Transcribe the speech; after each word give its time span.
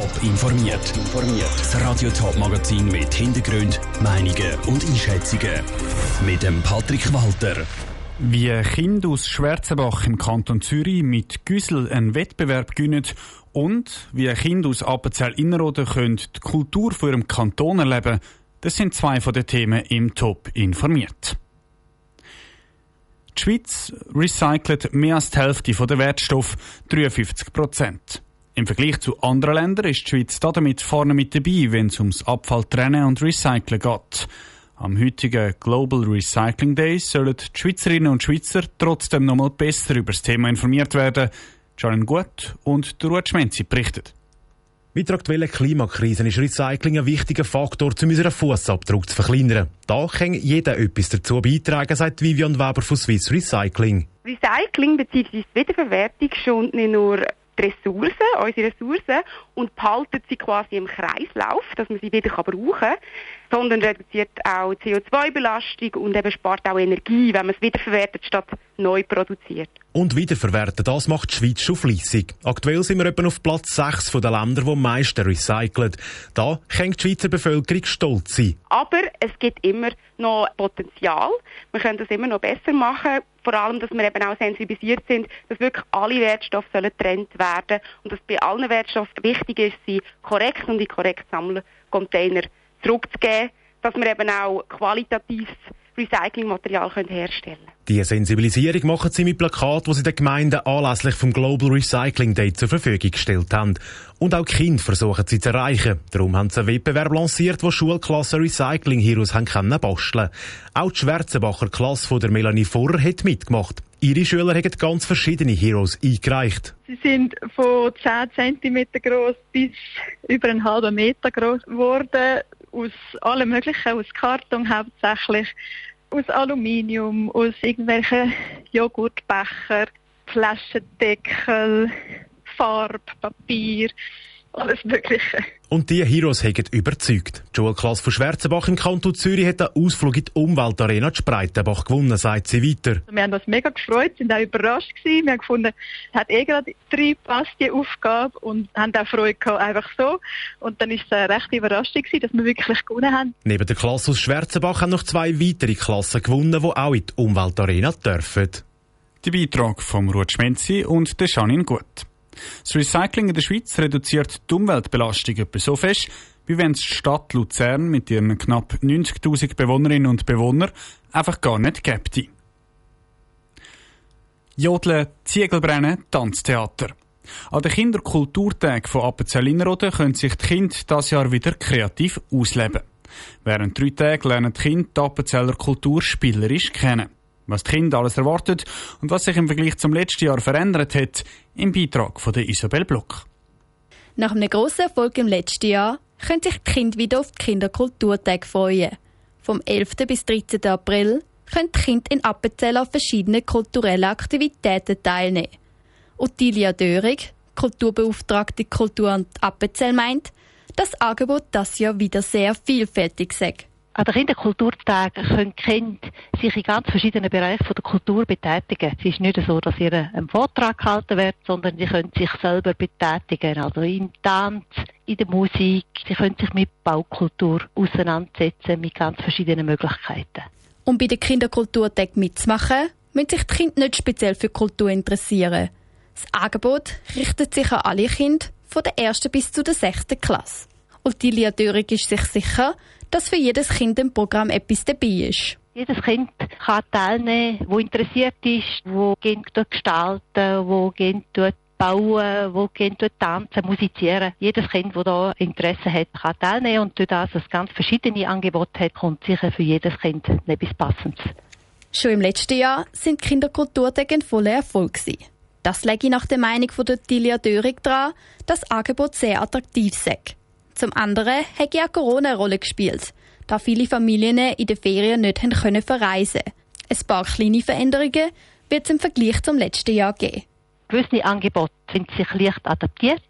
Top 0.00 0.22
informiert. 0.22 0.94
Das 1.58 1.78
Radio 1.78 2.08
Top 2.08 2.34
Magazin 2.38 2.86
mit 2.86 3.12
Hintergrund, 3.12 3.78
Meinungen 4.02 4.58
und 4.66 4.82
Einschätzungen 4.82 5.60
mit 6.24 6.42
dem 6.42 6.62
Patrick 6.62 7.12
Walter. 7.12 7.66
Wie 8.18 8.50
Kinder 8.62 9.10
aus 9.10 9.28
Schwarzenbach 9.28 10.06
im 10.06 10.16
Kanton 10.16 10.62
Zürich 10.62 11.02
mit 11.02 11.44
Güssel 11.44 11.92
einen 11.92 12.14
Wettbewerb 12.14 12.74
gewinnen 12.74 13.04
und 13.52 14.08
wie 14.14 14.32
Kinder 14.32 14.70
aus 14.70 14.82
Appenzell 14.82 15.34
Innerrhoden 15.34 15.84
können 15.84 16.16
die 16.16 16.40
Kultur 16.40 16.92
von 16.92 17.10
ihrem 17.10 17.28
Kanton 17.28 17.80
erleben, 17.80 18.20
das 18.62 18.76
sind 18.76 18.94
zwei 18.94 19.20
von 19.20 19.34
den 19.34 19.46
Themen 19.46 19.84
im 19.90 20.14
Top 20.14 20.48
informiert. 20.54 21.36
Die 23.36 23.42
Schweiz 23.42 23.92
recycelt 24.14 24.94
mehr 24.94 25.16
als 25.16 25.28
die 25.28 25.40
Hälfte 25.40 25.72
der 25.72 25.98
Wertstoff, 25.98 26.56
53 26.88 27.52
Prozent. 27.52 28.22
Im 28.60 28.66
Vergleich 28.66 29.00
zu 29.00 29.18
anderen 29.20 29.54
Ländern 29.54 29.86
ist 29.86 30.04
die 30.04 30.10
Schweiz 30.10 30.38
damit 30.38 30.82
vorne 30.82 31.14
mit 31.14 31.34
dabei, 31.34 31.68
wenn 31.72 31.86
es 31.86 31.98
ums 31.98 32.22
Abfalltrennen 32.24 33.04
und 33.04 33.22
Recyceln 33.22 33.80
geht. 33.80 34.28
Am 34.76 35.00
heutigen 35.00 35.54
Global 35.58 36.04
Recycling 36.04 36.74
Day 36.74 36.98
sollen 36.98 37.34
die 37.38 37.58
Schweizerinnen 37.58 38.12
und 38.12 38.22
Schweizer 38.22 38.60
trotzdem 38.76 39.24
noch 39.24 39.36
mal 39.36 39.48
besser 39.48 39.96
über 39.96 40.12
das 40.12 40.20
Thema 40.20 40.50
informiert 40.50 40.94
werden. 40.94 41.30
Jalen 41.78 42.04
Gut 42.04 42.54
und 42.62 43.02
Ruud 43.02 43.30
Schmenzi 43.30 43.64
berichtet. 43.64 44.12
Mit 44.92 45.08
der 45.08 45.16
aktuellen 45.16 45.50
Klimakrise 45.50 46.28
ist 46.28 46.36
Recycling 46.36 46.98
ein 46.98 47.06
wichtiger 47.06 47.44
Faktor, 47.44 47.92
um 48.02 48.08
unseren 48.10 48.30
Fußabdruck 48.30 49.08
zu 49.08 49.16
verkleinern. 49.16 49.68
Da 49.86 50.06
kann 50.06 50.34
jeder 50.34 50.76
etwas 50.76 51.08
dazu 51.08 51.40
beitragen, 51.40 51.96
sagt 51.96 52.20
Vivian 52.20 52.58
Weber 52.58 52.82
von 52.82 52.98
Swiss 52.98 53.30
Recycling. 53.30 54.06
Recycling 54.26 54.98
bzw. 54.98 55.44
Wiederverwertung 55.54 56.28
schont 56.44 56.74
nicht 56.74 56.92
nur 56.92 57.22
Ressourcen, 57.58 58.14
unsere 58.42 58.68
Ressourcen, 58.68 59.22
und 59.54 59.74
behalten 59.74 60.22
sie 60.28 60.36
quasi 60.36 60.76
im 60.76 60.86
Kreislauf, 60.86 61.64
dass 61.76 61.88
man 61.88 62.00
sie 62.00 62.12
wieder 62.12 62.30
brauchen 62.30 62.72
kann, 62.72 62.96
sondern 63.50 63.82
reduziert 63.82 64.30
auch 64.44 64.72
CO2-Belastung 64.72 65.94
und 66.02 66.16
eben 66.16 66.30
spart 66.30 66.68
auch 66.68 66.78
Energie, 66.78 67.32
wenn 67.34 67.46
man 67.46 67.54
es 67.54 67.60
wiederverwertet 67.60 68.24
statt 68.24 68.46
neu 68.76 69.02
produziert. 69.02 69.70
Und 69.92 70.14
wiederverwerten, 70.14 70.84
das 70.84 71.08
macht 71.08 71.32
die 71.32 71.36
Schweiz 71.36 71.60
schon 71.60 71.76
fleissig. 71.76 72.34
Aktuell 72.44 72.82
sind 72.82 72.98
wir 72.98 73.06
etwa 73.06 73.26
auf 73.26 73.42
Platz 73.42 73.74
6 73.74 74.12
der 74.12 74.30
Länder, 74.30 74.62
die 74.62 74.70
am 74.70 74.80
meisten 74.80 75.26
recyceln. 75.26 75.96
Da 76.34 76.60
kann 76.68 76.92
die 76.92 77.02
Schweizer 77.02 77.28
Bevölkerung 77.28 77.84
stolz 77.84 78.36
sein. 78.36 78.56
Aber 78.68 79.02
es 79.18 79.32
gibt 79.40 79.64
immer 79.66 79.90
noch 80.16 80.46
Potenzial. 80.56 81.30
Wir 81.72 81.80
können 81.80 81.98
das 81.98 82.08
immer 82.08 82.28
noch 82.28 82.38
besser 82.38 82.72
machen. 82.72 83.20
Vor 83.42 83.54
allem, 83.54 83.80
dass 83.80 83.90
wir 83.90 84.04
eben 84.04 84.22
auch 84.22 84.36
sensibilisiert 84.38 85.02
sind, 85.08 85.26
dass 85.48 85.58
wirklich 85.58 85.84
alle 85.90 86.20
Wertstoffe 86.20 86.66
sollen 86.72 86.92
getrennt 86.96 87.36
werden 87.38 87.80
und 88.04 88.12
dass 88.12 88.20
bei 88.28 88.40
allen 88.40 88.68
Wertstoffen 88.68 89.24
wichtig 89.24 89.58
ist, 89.58 89.76
sie 89.86 90.02
korrekt 90.22 90.68
und 90.68 90.80
in 90.80 90.86
korrekt 90.86 91.24
Sammelcontainer 91.30 92.42
zurückzugeben, 92.82 93.50
dass 93.82 93.94
wir 93.94 94.06
eben 94.06 94.28
auch 94.28 94.64
qualitatives 94.68 95.48
Recyclingmaterial 95.96 96.90
herstellen 96.90 97.56
können. 97.58 97.70
Die 97.88 98.02
Sensibilisierung 98.04 98.86
machen 98.86 99.10
sie 99.10 99.24
mit 99.24 99.38
Plakaten, 99.38 99.92
die 99.92 99.94
sie 99.94 100.02
den 100.02 100.14
Gemeinden 100.14 100.60
anlässlich 100.60 101.14
vom 101.14 101.32
Global 101.32 101.70
Recycling 101.70 102.34
Day 102.34 102.52
zur 102.52 102.68
Verfügung 102.68 103.10
gestellt 103.10 103.52
haben. 103.52 103.74
Und 104.18 104.34
auch 104.34 104.44
Kinder 104.44 104.82
versuchen 104.82 105.24
sie 105.26 105.40
zu 105.40 105.48
erreichen. 105.48 105.98
Darum 106.12 106.36
haben 106.36 106.50
sie 106.50 106.60
einen 106.60 106.68
Wettbewerb 106.68 107.12
lanciert, 107.12 107.62
wo 107.62 107.70
Schulklassen 107.70 108.40
Recycling 108.40 109.00
Heroes 109.00 109.34
haben 109.34 109.46
können 109.46 109.78
basteln. 109.80 110.28
Auch 110.74 110.92
die 110.92 110.98
Schwarzenbacher 110.98 111.68
Klasse 111.68 112.06
von 112.06 112.20
der 112.20 112.30
Melanie 112.30 112.64
Vorrer 112.64 113.02
hat 113.02 113.24
mitgemacht. 113.24 113.82
Ihre 114.02 114.24
Schüler 114.24 114.54
haben 114.54 114.70
ganz 114.78 115.04
verschiedene 115.04 115.52
Heroes 115.52 115.98
eingereicht. 116.02 116.74
Sie 116.86 116.98
sind 117.02 117.34
von 117.54 117.92
10 118.34 118.60
cm 118.62 118.86
groß 119.02 119.36
bis 119.52 119.72
über 120.26 120.48
einen 120.48 120.64
halben 120.64 120.94
Meter 120.94 121.30
groß 121.30 121.64
geworden. 121.64 122.40
Aus 122.72 122.92
allem 123.22 123.50
Möglichen, 123.50 123.98
aus 123.98 124.08
Karton 124.14 124.68
hauptsächlich 124.68 125.48
aus 126.10 126.28
Aluminium, 126.28 127.30
aus 127.30 127.54
irgendwelchen 127.62 128.32
Joghurtbecher, 128.72 129.86
Flaschendeckel, 130.26 131.90
Farbe, 132.56 133.00
Papier, 133.20 133.90
alles 134.52 134.84
Mögliche. 134.84 135.38
Und 135.68 135.88
die 135.88 136.04
Heroes 136.04 136.42
haben 136.42 136.64
überzeugt. 136.72 137.44
Die 137.52 137.56
Schulklasse 137.56 138.02
von 138.02 138.12
Schwarzenbach 138.12 138.66
im 138.66 138.74
Kanton 138.74 139.14
Zürich 139.14 139.46
hat 139.46 139.60
den 139.60 139.68
Ausflug 139.68 140.16
in 140.16 140.24
die 140.24 140.32
Umweltarena 140.34 141.14
Spreitenbach 141.14 141.84
gewonnen, 141.84 142.16
sagt 142.16 142.48
sie 142.48 142.62
weiter. 142.62 143.02
Wir 143.08 143.22
haben 143.22 143.32
uns 143.32 143.46
mega 143.46 143.70
gefreut, 143.70 144.16
sind 144.18 144.32
auch 144.32 144.40
überrascht 144.40 144.92
gewesen. 144.96 145.26
Wir 145.26 145.32
haben 145.32 145.38
gefunden, 145.38 145.72
es 146.12 146.18
hat 146.18 146.28
eh 146.30 146.44
gerade 146.44 146.74
drei 146.90 147.16
passt 147.22 147.52
die 147.60 147.70
Aufgabe 147.70 148.36
und 148.40 148.68
haben 148.74 148.92
auch 148.96 149.06
Freude 149.06 149.34
gehabt, 149.34 149.60
einfach 149.60 149.88
so. 149.96 150.18
Und 150.58 150.80
dann 150.82 150.90
ist 150.90 151.04
es 151.06 151.12
eine 151.12 151.32
rechte 151.32 151.56
Überraschung 151.56 152.02
gewesen, 152.02 152.20
dass 152.20 152.32
wir 152.32 152.44
wirklich 152.44 152.84
gewonnen 152.84 153.14
haben. 153.14 153.34
Neben 153.44 153.64
der 153.64 153.76
Klasse 153.76 154.10
aus 154.10 154.18
Schwarzenbach 154.18 154.80
haben 154.80 154.90
noch 154.90 155.04
zwei 155.04 155.38
weitere 155.38 155.74
Klassen 155.74 156.22
gewonnen, 156.22 156.60
die 156.60 156.66
auch 156.66 156.94
in 156.94 157.06
die 157.06 157.12
Umweltarena 157.14 157.92
dürfen. 157.92 158.50
Der 159.24 159.30
Beitrag 159.30 159.82
vom 159.82 160.08
Ruud 160.08 160.32
Schmenzi 160.32 160.84
und 160.84 161.20
der 161.20 161.28
Janine 161.28 161.64
Gut. 161.64 162.09
Das 162.62 162.74
Recycling 162.74 163.28
in 163.28 163.34
der 163.34 163.42
Schweiz 163.42 163.78
reduziert 163.78 164.42
die 164.50 164.54
Umweltbelastung 164.54 165.36
etwa 165.36 165.58
so 165.58 165.76
fest, 165.76 166.08
wie 166.46 166.58
wenn 166.58 166.72
es 166.72 166.80
die 166.80 166.94
Stadt 166.94 167.32
Luzern 167.32 167.88
mit 167.88 168.10
ihren 168.10 168.36
knapp 168.38 168.74
90.000 168.82 169.54
Bewohnerinnen 169.56 170.06
und 170.06 170.26
Bewohnern 170.26 170.70
einfach 171.12 171.40
gar 171.40 171.58
nicht 171.58 171.84
gäbe. 171.84 172.28
Jodeln, 174.56 175.06
Ziegelbrennen, 175.24 176.04
Tanztheater. 176.10 176.88
An 177.50 177.62
den 177.62 177.72
Kinderkulturtagen 177.72 178.90
von 178.90 179.02
Appenzell 179.02 179.48
Innerrhoden 179.48 179.92
können 179.92 180.14
sich 180.14 180.34
die 180.34 180.46
Kinder 180.46 180.76
dieses 180.88 181.10
Jahr 181.10 181.30
wieder 181.30 181.52
kreativ 181.52 182.20
ausleben. 182.32 182.82
Während 183.44 183.78
drei 183.78 183.90
Tagen 183.90 184.28
lernen 184.28 184.52
die 184.52 184.60
Kinder 184.60 184.88
die 184.94 185.00
Appenzeller 185.00 185.54
Kultur 185.54 186.02
spielerisch 186.02 186.72
kennen 186.72 187.08
was 187.50 187.62
die 187.62 187.72
Kinder 187.72 187.98
alles 187.98 188.16
erwartet 188.16 188.64
und 189.00 189.10
was 189.10 189.24
sich 189.24 189.36
im 189.36 189.46
Vergleich 189.46 189.76
zum 189.78 189.92
letzten 189.92 190.26
Jahr 190.26 190.40
verändert 190.40 190.94
hat, 190.94 191.24
im 191.54 191.72
Beitrag 191.72 192.20
von 192.20 192.32
der 192.32 192.48
Isabel 192.48 192.84
Block. 192.84 193.24
Nach 194.16 194.32
einem 194.32 194.48
grossen 194.48 194.82
Erfolg 194.82 195.18
im 195.18 195.28
letzten 195.28 195.66
Jahr 195.66 195.98
können 196.26 196.42
sich 196.42 196.58
die 196.58 196.72
Kinder 196.72 196.98
wieder 196.98 197.20
auf 197.20 197.32
die 197.32 197.44
Kinderkulturtag 197.44 198.46
freuen. 198.46 198.96
Vom 199.42 199.60
11. 199.64 199.96
bis 200.06 200.24
13. 200.24 200.64
April 200.66 201.22
können 201.52 201.70
die 201.74 201.80
Kinder 201.80 202.10
in 202.10 202.24
Appenzell 202.24 202.76
an 202.76 202.86
verschiedenen 202.86 203.44
kulturellen 203.44 204.04
Aktivitäten 204.04 205.02
teilnehmen. 205.02 205.48
Ottilia 206.16 206.72
Dörig, 206.72 207.32
Kulturbeauftragte 207.54 208.64
Kultur 208.66 209.14
und 209.14 209.28
Appenzell 209.40 209.92
meint, 209.92 210.32
das 210.76 210.94
Angebot 211.00 211.44
das 211.50 211.78
Jahr 211.78 211.98
wieder 211.98 212.22
sehr 212.22 212.54
vielfältig 212.54 213.32
sei. 213.32 213.54
An 213.92 214.04
den 214.04 214.14
Kinderkulturtagen 214.14 215.24
können 215.24 215.56
Kinder 215.56 216.08
sich 216.40 216.56
in 216.56 216.62
ganz 216.62 216.88
verschiedenen 216.88 217.28
Bereichen 217.28 217.66
der 217.66 217.82
Kultur 217.82 218.24
betätigen. 218.24 218.96
Es 218.96 219.04
ist 219.04 219.20
nicht 219.20 219.40
so, 219.46 219.60
dass 219.60 219.78
ihr 219.78 219.92
ein 219.92 220.28
Vortrag 220.28 220.78
gehalten 220.78 221.18
wird, 221.18 221.34
sondern 221.44 221.76
sie 221.76 221.86
können 221.86 222.12
sich 222.16 222.30
selber 222.40 222.72
betätigen. 222.72 223.60
Also 223.60 223.80
im 223.80 224.10
Tanz, 224.22 224.64
in 225.06 225.16
der 225.16 225.26
Musik. 225.26 225.86
Sie 226.06 226.14
können 226.14 226.36
sich 226.38 226.54
mit 226.54 226.70
Baukultur 226.84 227.62
auseinandersetzen, 227.74 228.80
mit 228.80 228.94
ganz 228.94 229.20
verschiedenen 229.20 229.66
Möglichkeiten. 229.66 230.44
Um 230.84 230.96
bei 230.96 231.08
der 231.08 231.18
Kinderkulturtag 231.18 232.16
mitzumachen, 232.16 232.90
müssen 233.12 233.30
sich 233.30 233.42
die 233.42 233.54
Kinder 233.54 233.80
nicht 233.80 233.96
speziell 233.96 234.36
für 234.36 234.48
Kultur 234.48 234.88
interessieren. 234.88 235.70
Das 236.14 236.26
Angebot 236.32 236.94
richtet 237.16 237.54
sich 237.54 237.72
an 237.72 237.80
alle 237.80 238.06
Kinder 238.06 238.46
von 238.68 238.84
der 238.84 238.98
ersten 238.98 239.30
bis 239.30 239.50
zu 239.50 239.64
der 239.64 239.74
sechsten 239.74 240.20
Klasse. 240.20 240.69
Und 241.02 241.22
Lilia 241.22 241.50
Dörig 241.50 241.92
ist 241.92 242.08
sich 242.08 242.22
sicher, 242.22 242.74
dass 243.10 243.28
für 243.28 243.36
jedes 243.36 243.68
Kind 243.68 243.98
im 243.98 244.12
Programm 244.12 244.50
etwas 244.50 244.84
dabei 244.84 245.28
ist. 245.28 245.56
Jedes 245.74 246.02
Kind 246.02 246.30
kann 246.64 246.82
teilnehmen, 246.90 247.60
wo 247.66 247.78
interessiert 247.78 248.34
ist, 248.42 248.82
wo 248.84 249.14
Kind 249.16 249.46
gestalten, 249.70 250.66
wo 250.66 250.90
Kind 250.90 251.26
bauen, 251.78 252.52
wo 252.52 252.68
Kind 252.68 252.98
tanzen, 253.18 253.64
musizieren. 253.64 254.34
Jedes 254.38 254.68
Kind, 254.68 254.94
das 254.94 255.04
da 255.04 255.32
Interesse 255.38 255.90
hat, 255.90 256.08
kann 256.12 256.38
teilnehmen 256.38 256.80
und 256.80 256.98
durch 256.98 257.08
das 257.08 257.30
es 257.34 257.48
ganz 257.48 257.70
verschiedene 257.72 258.28
Angebote 258.28 258.80
hat, 258.80 258.94
kommt 258.94 259.24
sicher 259.24 259.50
für 259.50 259.62
jedes 259.62 259.98
Kind 259.98 260.28
etwas 260.46 260.74
Passendes. 260.74 261.24
Schon 261.92 262.12
im 262.12 262.20
letzten 262.20 262.58
Jahr 262.58 262.84
sind 262.92 263.22
Kinderkulturtage 263.22 264.14
ein 264.14 264.22
voller 264.22 264.52
Erfolg 264.52 264.94
gewesen. 264.94 265.24
Das 265.62 265.84
lege 265.84 266.06
ich 266.06 266.10
nach 266.10 266.26
der 266.26 266.38
Meinung 266.38 266.70
von 266.70 266.84
der 266.84 267.02
Tilia 267.02 267.38
Dörig 267.38 267.82
daran, 267.82 268.12
dass 268.46 268.60
das 268.60 268.70
Angebot 268.70 269.14
sehr 269.14 269.40
attraktiv 269.40 269.94
sei. 269.94 270.18
Zum 270.80 270.94
anderen 270.94 271.44
hat 271.58 271.74
ja 271.74 271.88
Corona 271.88 272.30
eine 272.30 272.38
Rolle 272.38 272.58
gespielt, 272.58 273.12
da 273.46 273.58
viele 273.58 273.86
Familien 273.86 274.38
in 274.38 274.64
den 274.64 274.78
Ferien 274.78 275.20
nicht 275.20 275.42
haben 275.42 275.50
können 275.50 275.82
verreisen 275.82 276.40
Ein 276.88 276.96
paar 277.06 277.24
kleine 277.24 277.60
Veränderungen 277.60 278.30
wird 278.70 278.84
es 278.86 278.90
im 278.90 278.98
Vergleich 278.98 279.42
zum 279.42 279.58
letzten 279.58 279.94
Jahr 279.94 280.14
geben. 280.14 280.44
Gewisse 280.88 281.22
Angebote 281.22 281.74
sind 281.92 282.10
sich 282.12 282.32
leicht 282.32 282.62
adaptiert. 282.64 283.22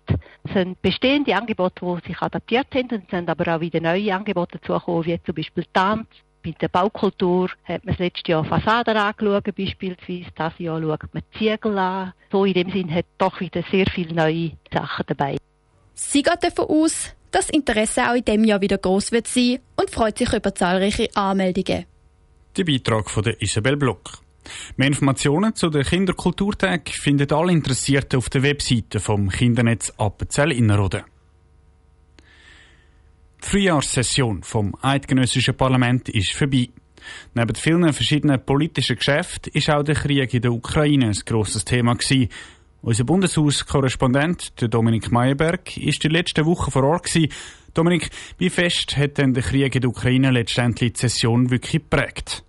Es 0.45 0.53
sind 0.53 0.81
bestehende 0.81 1.35
Angebote, 1.35 1.85
die 1.85 2.07
sich 2.07 2.23
adaptiert 2.23 2.69
sind. 2.73 2.93
Und 2.93 3.03
es 3.03 3.11
sind 3.11 3.29
aber 3.29 3.57
auch 3.57 3.61
wieder 3.61 3.81
neue 3.81 4.15
Angebote 4.15 4.59
dazugekommen, 4.59 5.07
wie 5.07 5.21
zum 5.25 5.35
Beispiel 5.35 5.65
Tanz. 5.73 6.07
Bei 6.45 6.53
der 6.53 6.69
Baukultur 6.69 7.51
hat 7.65 7.85
man 7.85 7.97
das 7.97 7.99
letzte 7.99 8.31
Jahr 8.31 8.45
Fassaden 8.45 8.97
angeschaut, 8.97 9.57
beispielsweise. 9.57 10.31
Das 10.37 10.57
Jahr 10.59 10.81
schaut 10.81 11.13
man 11.13 11.25
Ziegel 11.37 11.77
an. 11.79 12.13
So 12.31 12.45
in 12.45 12.55
dem 12.55 12.71
Sinn 12.71 12.95
hat 12.95 13.07
doch 13.19 13.41
wieder 13.41 13.65
sehr 13.73 13.87
viele 13.93 14.15
neue 14.15 14.53
Sachen 14.73 15.05
dabei. 15.09 15.37
Sie 15.95 16.23
geht 16.23 16.45
davon 16.45 16.67
aus, 16.67 17.15
dass 17.31 17.47
das 17.47 17.55
Interesse 17.55 18.11
auch 18.11 18.15
in 18.15 18.25
diesem 18.25 18.45
Jahr 18.45 18.61
wieder 18.61 18.79
gross 18.79 19.13
wird 19.13 19.27
sein 19.27 19.59
und 19.77 19.91
freut 19.91 20.19
sich 20.19 20.33
über 20.33 20.55
zahlreiche 20.55 21.09
Anmeldungen. 21.15 21.87
Der 22.57 22.65
Beitrag 22.65 23.11
von 23.11 23.23
der 23.23 23.41
Isabel 23.41 23.77
Block. 23.77 24.19
Mehr 24.77 24.89
Informationen 24.89 25.55
zu 25.55 25.69
den 25.71 25.85
Kinderkulturtag 25.85 26.89
finden 26.89 27.31
alle 27.33 27.53
Interessierten 27.53 28.19
auf 28.19 28.31
der 28.31 28.43
Webseite 28.43 28.99
vom 28.99 29.29
Kindernetz 29.29 29.93
Appenzell 29.97 30.53
Innerrhoden. 30.53 31.05
Die 33.43 33.49
Frühjahrssession 33.49 34.43
vom 34.43 34.75
Eidgenössischen 34.83 35.57
Parlament 35.57 36.09
ist 36.09 36.33
vorbei. 36.33 36.69
Neben 37.35 37.55
vielen 37.55 37.93
verschiedenen 37.93 38.45
politischen 38.45 38.97
Geschäften 38.97 39.53
ist 39.55 39.71
auch 39.71 39.83
der 39.83 39.95
Krieg 39.95 40.35
in 40.35 40.43
der 40.43 40.53
Ukraine 40.53 41.07
ein 41.07 41.19
grosses 41.25 41.65
Thema 41.65 41.95
gewesen. 41.95 42.29
Unser 42.83 43.05
Bundeshaus-Korrespondent, 43.05 44.55
Dominik 44.73 45.13
Meyerberg, 45.13 45.77
ist 45.77 46.03
die 46.03 46.09
letzte 46.09 46.47
Woche 46.47 46.71
vor 46.71 46.85
Ort 46.85 47.05
gewesen. 47.05 47.31
Dominik, 47.75 48.09
wie 48.39 48.49
fest 48.49 48.97
hat 48.97 49.19
denn 49.19 49.35
der 49.35 49.43
Krieg 49.43 49.75
in 49.75 49.83
der 49.83 49.91
Ukraine 49.91 50.31
letztendlich 50.31 50.95
die 50.95 51.01
Session 51.01 51.51
wirklich 51.51 51.83
geprägt? 51.83 52.43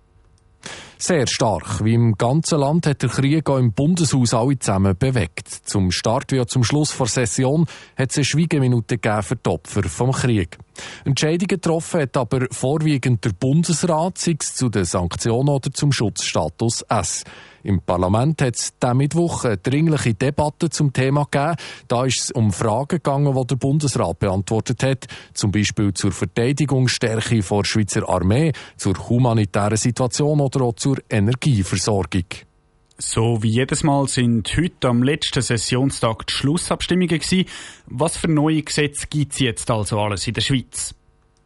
Sehr 0.96 1.26
stark. 1.26 1.84
Wie 1.84 1.92
im 1.92 2.14
ganzen 2.16 2.60
Land 2.60 2.86
hat 2.86 3.02
der 3.02 3.10
Krieg 3.10 3.50
auch 3.50 3.58
im 3.58 3.72
Bundeshaus 3.72 4.32
alle 4.32 4.58
zusammen 4.58 4.96
bewegt. 4.96 5.48
Zum 5.48 5.90
Start 5.90 6.32
wie 6.32 6.40
auch 6.40 6.46
zum 6.46 6.64
Schluss 6.64 6.96
der 6.96 7.06
Session 7.08 7.66
hat 7.96 8.12
es 8.12 8.16
eine 8.16 8.24
Schweigeminute 8.24 8.96
gegeben 8.98 9.22
für 9.22 9.36
die 9.36 9.50
Opfer 9.50 9.82
vom 9.82 10.12
Krieg. 10.12 10.56
Entscheidungen 11.04 11.48
getroffen 11.48 12.02
hat 12.02 12.16
aber 12.16 12.46
vorwiegend 12.52 13.24
der 13.24 13.32
Bundesrat, 13.32 14.16
sei 14.16 14.36
es 14.40 14.54
zu 14.54 14.70
den 14.70 14.84
Sanktionen 14.84 15.50
oder 15.50 15.70
zum 15.72 15.92
Schutzstatus 15.92 16.82
S. 16.88 17.24
Im 17.64 17.80
Parlament 17.80 18.42
hat 18.42 18.56
es 18.56 18.72
diesen 18.78 18.96
Mittwoch 18.96 19.44
eine 19.44 19.56
dringliche 19.56 20.14
Debatte 20.14 20.70
zum 20.70 20.92
Thema 20.92 21.26
gegeben. 21.30 21.56
Da 21.88 22.04
ist 22.04 22.20
es 22.20 22.30
um 22.32 22.52
Fragen 22.52 22.96
gegangen, 22.96 23.34
die 23.34 23.46
der 23.46 23.56
Bundesrat 23.56 24.18
beantwortet 24.18 24.82
hat. 24.82 25.06
Zum 25.32 25.52
Beispiel 25.52 25.94
zur 25.94 26.12
Verteidigungsstärke 26.12 27.40
der 27.40 27.64
Schweizer 27.64 28.08
Armee, 28.08 28.52
zur 28.76 28.94
humanitären 29.08 29.76
Situation 29.76 30.40
oder 30.40 30.62
auch 30.62 30.74
zur 30.74 30.98
Energieversorgung. 31.08 32.24
So 32.98 33.42
wie 33.42 33.50
jedes 33.50 33.82
Mal 33.82 34.06
sind 34.06 34.56
heute 34.56 34.88
am 34.88 35.02
letzten 35.02 35.42
Sessionstag 35.42 36.26
die 36.26 36.32
Schlussabstimmungen 36.34 37.18
gewesen. 37.18 37.46
Was 37.86 38.16
für 38.16 38.28
neue 38.28 38.62
Gesetze 38.62 39.06
gibt 39.08 39.32
es 39.32 39.40
jetzt 39.40 39.70
also 39.70 39.98
alles 39.98 40.26
in 40.26 40.34
der 40.34 40.40
Schweiz? 40.40 40.94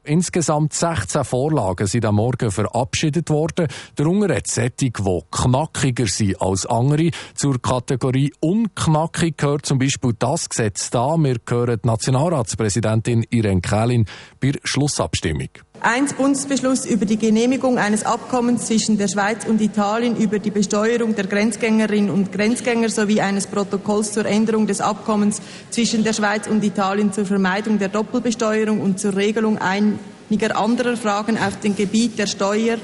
Insgesamt 0.07 0.73
16 0.73 1.25
Vorlagen 1.25 1.87
sind 1.89 2.05
am 2.05 2.15
Morgen 2.15 2.53
verabschiedet 2.53 3.29
worden. 3.29 3.67
Darunter 3.97 4.37
hat 4.37 4.47
solche, 4.47 4.71
die 4.71 4.93
knackiger 4.93 6.07
sind 6.07 6.41
als 6.41 6.65
andere. 6.65 7.11
Zur 7.35 7.61
Kategorie 7.61 8.33
unknackig 8.39 9.37
gehört 9.37 9.67
zum 9.67 9.79
Beispiel 9.81 10.13
das 10.17 10.49
Gesetz 10.49 10.91
da. 10.91 11.17
Wir 11.17 11.39
hören 11.49 11.81
die 11.83 11.89
Nationalratspräsidentin 11.89 13.27
Irene 13.31 13.61
Kählin 13.61 14.07
bei 14.41 14.53
Schlussabstimmung. 14.63 15.51
1. 15.81 16.15
Bundesbeschluss 16.15 16.85
über 16.87 17.07
die 17.07 17.19
Genehmigung 17.19 17.79
eines 17.79 18.05
Abkommens 18.05 18.67
zwischen 18.67 18.99
der 18.99 19.09
Schweiz 19.09 19.47
und 19.47 19.61
Italien 19.61 20.17
über 20.17 20.39
die 20.39 20.51
Besteuerung 20.51 21.15
der 21.15 21.27
Grenzgängerinnen 21.27 22.11
und 22.11 22.33
Grenzgänger 22.33 22.89
sowie 22.89 23.21
eines 23.21 23.47
Protokolls 23.47 24.13
zur 24.13 24.27
Änderung 24.27 24.67
des 24.67 24.81
Abkommens 24.81 25.41
zwischen 25.71 26.03
der 26.03 26.13
Schweiz 26.13 26.47
und 26.47 26.65
Italien 26.65 27.13
zur 27.13 27.27
Vermeidung 27.27 27.79
der 27.79 27.89
Doppelbesteuerung 27.89 28.81
und 28.81 28.99
zur 28.99 29.17
Regelung 29.17 29.59
einiger 29.59 30.57
anderer 30.57 30.97
Fragen 30.97 31.39
auf 31.39 31.61
dem 31.61 31.77
Gebiet 31.77 32.19
der 32.19 32.27
Steuern 32.27 32.81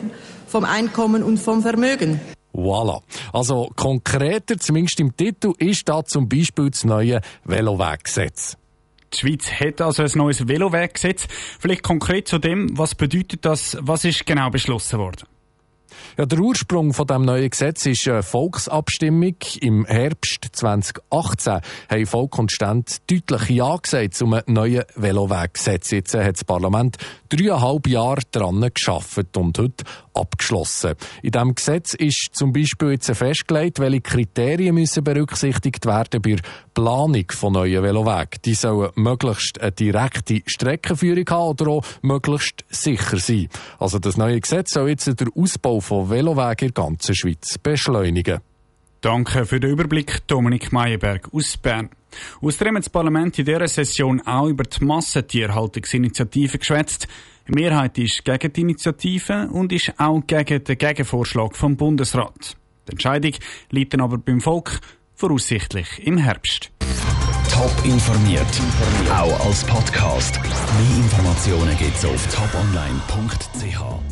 vom 0.46 0.64
Einkommen 0.64 1.22
und 1.22 1.38
vom 1.38 1.62
Vermögen. 1.62 2.20
Voilà. 2.54 3.00
Also 3.32 3.70
konkreter, 3.74 4.58
zumindest 4.58 5.00
im 5.00 5.16
Titel, 5.16 5.52
ist 5.58 5.88
da 5.88 6.04
zum 6.04 6.28
Beispiel 6.28 6.70
das 6.70 6.84
neue 6.84 7.20
Veloweggesetz. 7.44 8.56
Die 9.12 9.18
Schweiz 9.18 9.50
hat 9.52 9.80
also 9.80 10.02
ein 10.02 10.10
neues 10.14 10.48
Veloweggesetz. 10.48 11.28
Vielleicht 11.58 11.82
konkret 11.82 12.28
zu 12.28 12.38
dem, 12.38 12.76
was 12.76 12.94
bedeutet 12.94 13.44
das, 13.44 13.76
was 13.80 14.04
ist 14.04 14.26
genau 14.26 14.50
beschlossen 14.50 14.98
worden? 14.98 15.26
Ja, 16.18 16.26
der 16.26 16.40
Ursprung 16.40 16.92
von 16.92 17.06
dem 17.06 17.22
neuen 17.22 17.48
Gesetz 17.48 17.86
ist 17.86 18.06
eine 18.06 18.22
Volksabstimmung. 18.22 19.36
Im 19.62 19.86
Herbst 19.86 20.46
2018 20.52 21.60
haben 21.88 22.06
Volk 22.06 22.38
und 22.38 22.52
Stand 22.52 23.10
deutlich 23.10 23.48
Ja 23.48 23.74
gesagt 23.76 24.12
zum 24.12 24.38
neuen 24.46 24.84
Veloweggesetz. 24.94 25.90
Jetzt 25.90 26.14
hat 26.14 26.36
das 26.36 26.44
Parlament 26.44 26.98
dreieinhalb 27.30 27.86
Jahre 27.86 28.20
daran 28.30 28.60
geschafft 28.74 29.38
und 29.38 29.58
heute 29.58 29.84
abgeschlossen. 30.12 30.94
In 31.22 31.30
diesem 31.30 31.54
Gesetz 31.54 31.94
ist 31.94 32.28
zum 32.32 32.52
Beispiel 32.52 32.92
jetzt 32.92 33.10
festgelegt, 33.14 33.78
welche 33.78 34.02
Kriterien 34.02 34.74
müssen 34.74 35.02
berücksichtigt 35.04 35.86
werden 35.86 36.20
bei 36.20 36.34
der 36.34 36.42
Planung 36.74 37.24
von 37.30 37.54
neuen 37.54 37.82
Velowegen. 37.82 38.40
Die 38.44 38.54
sollen 38.54 38.90
möglichst 38.96 39.60
eine 39.60 39.72
direkte 39.72 40.42
Streckenführung 40.44 41.24
haben 41.30 41.48
oder 41.48 41.68
auch 41.68 41.84
möglichst 42.02 42.64
sicher 42.68 43.16
sein. 43.18 43.48
Also 43.78 43.98
das 43.98 44.18
neue 44.18 44.40
Gesetz 44.40 44.74
soll 44.74 44.90
jetzt 44.90 45.06
den 45.06 45.30
Ausbau 45.34 45.80
von 46.02 46.10
Velowegen 46.10 46.68
in 46.68 46.74
der 46.74 46.84
ganzen 46.84 47.14
Schweiz 47.14 47.58
beschleunigen. 47.58 48.40
Danke 49.00 49.46
für 49.46 49.58
den 49.58 49.70
Überblick, 49.70 50.26
Dominik 50.26 50.72
Meyerberg 50.72 51.28
aus 51.32 51.56
Bern. 51.56 51.90
Außerdem 52.40 52.76
hat 52.76 52.84
das 52.84 52.90
Parlament 52.90 53.38
in 53.38 53.44
dieser 53.44 53.66
Session 53.66 54.20
auch 54.26 54.48
über 54.48 54.64
die 54.64 54.84
Massentierhaltungsinitiative 54.84 56.58
geschwätzt. 56.58 57.08
Die 57.48 57.52
Mehrheit 57.52 57.98
ist 57.98 58.24
gegen 58.24 58.52
die 58.52 58.60
Initiative 58.60 59.48
und 59.52 59.72
ist 59.72 59.94
auch 59.98 60.22
gegen 60.26 60.62
den 60.62 60.78
Gegenvorschlag 60.78 61.56
vom 61.56 61.76
Bundesrat. 61.76 62.56
Die 62.86 62.92
Entscheidung 62.92 63.32
liegt 63.70 63.94
dann 63.94 64.00
aber 64.00 64.18
beim 64.18 64.40
Volk, 64.40 64.80
voraussichtlich 65.14 66.06
im 66.06 66.18
Herbst. 66.18 66.70
Top 67.50 67.72
informiert, 67.84 68.46
auch 69.10 69.46
als 69.46 69.64
Podcast. 69.64 70.40
Mehr 70.42 70.96
Informationen 71.04 71.76
gibt's 71.76 72.04
auf 72.04 72.26
toponline.ch. 72.34 74.11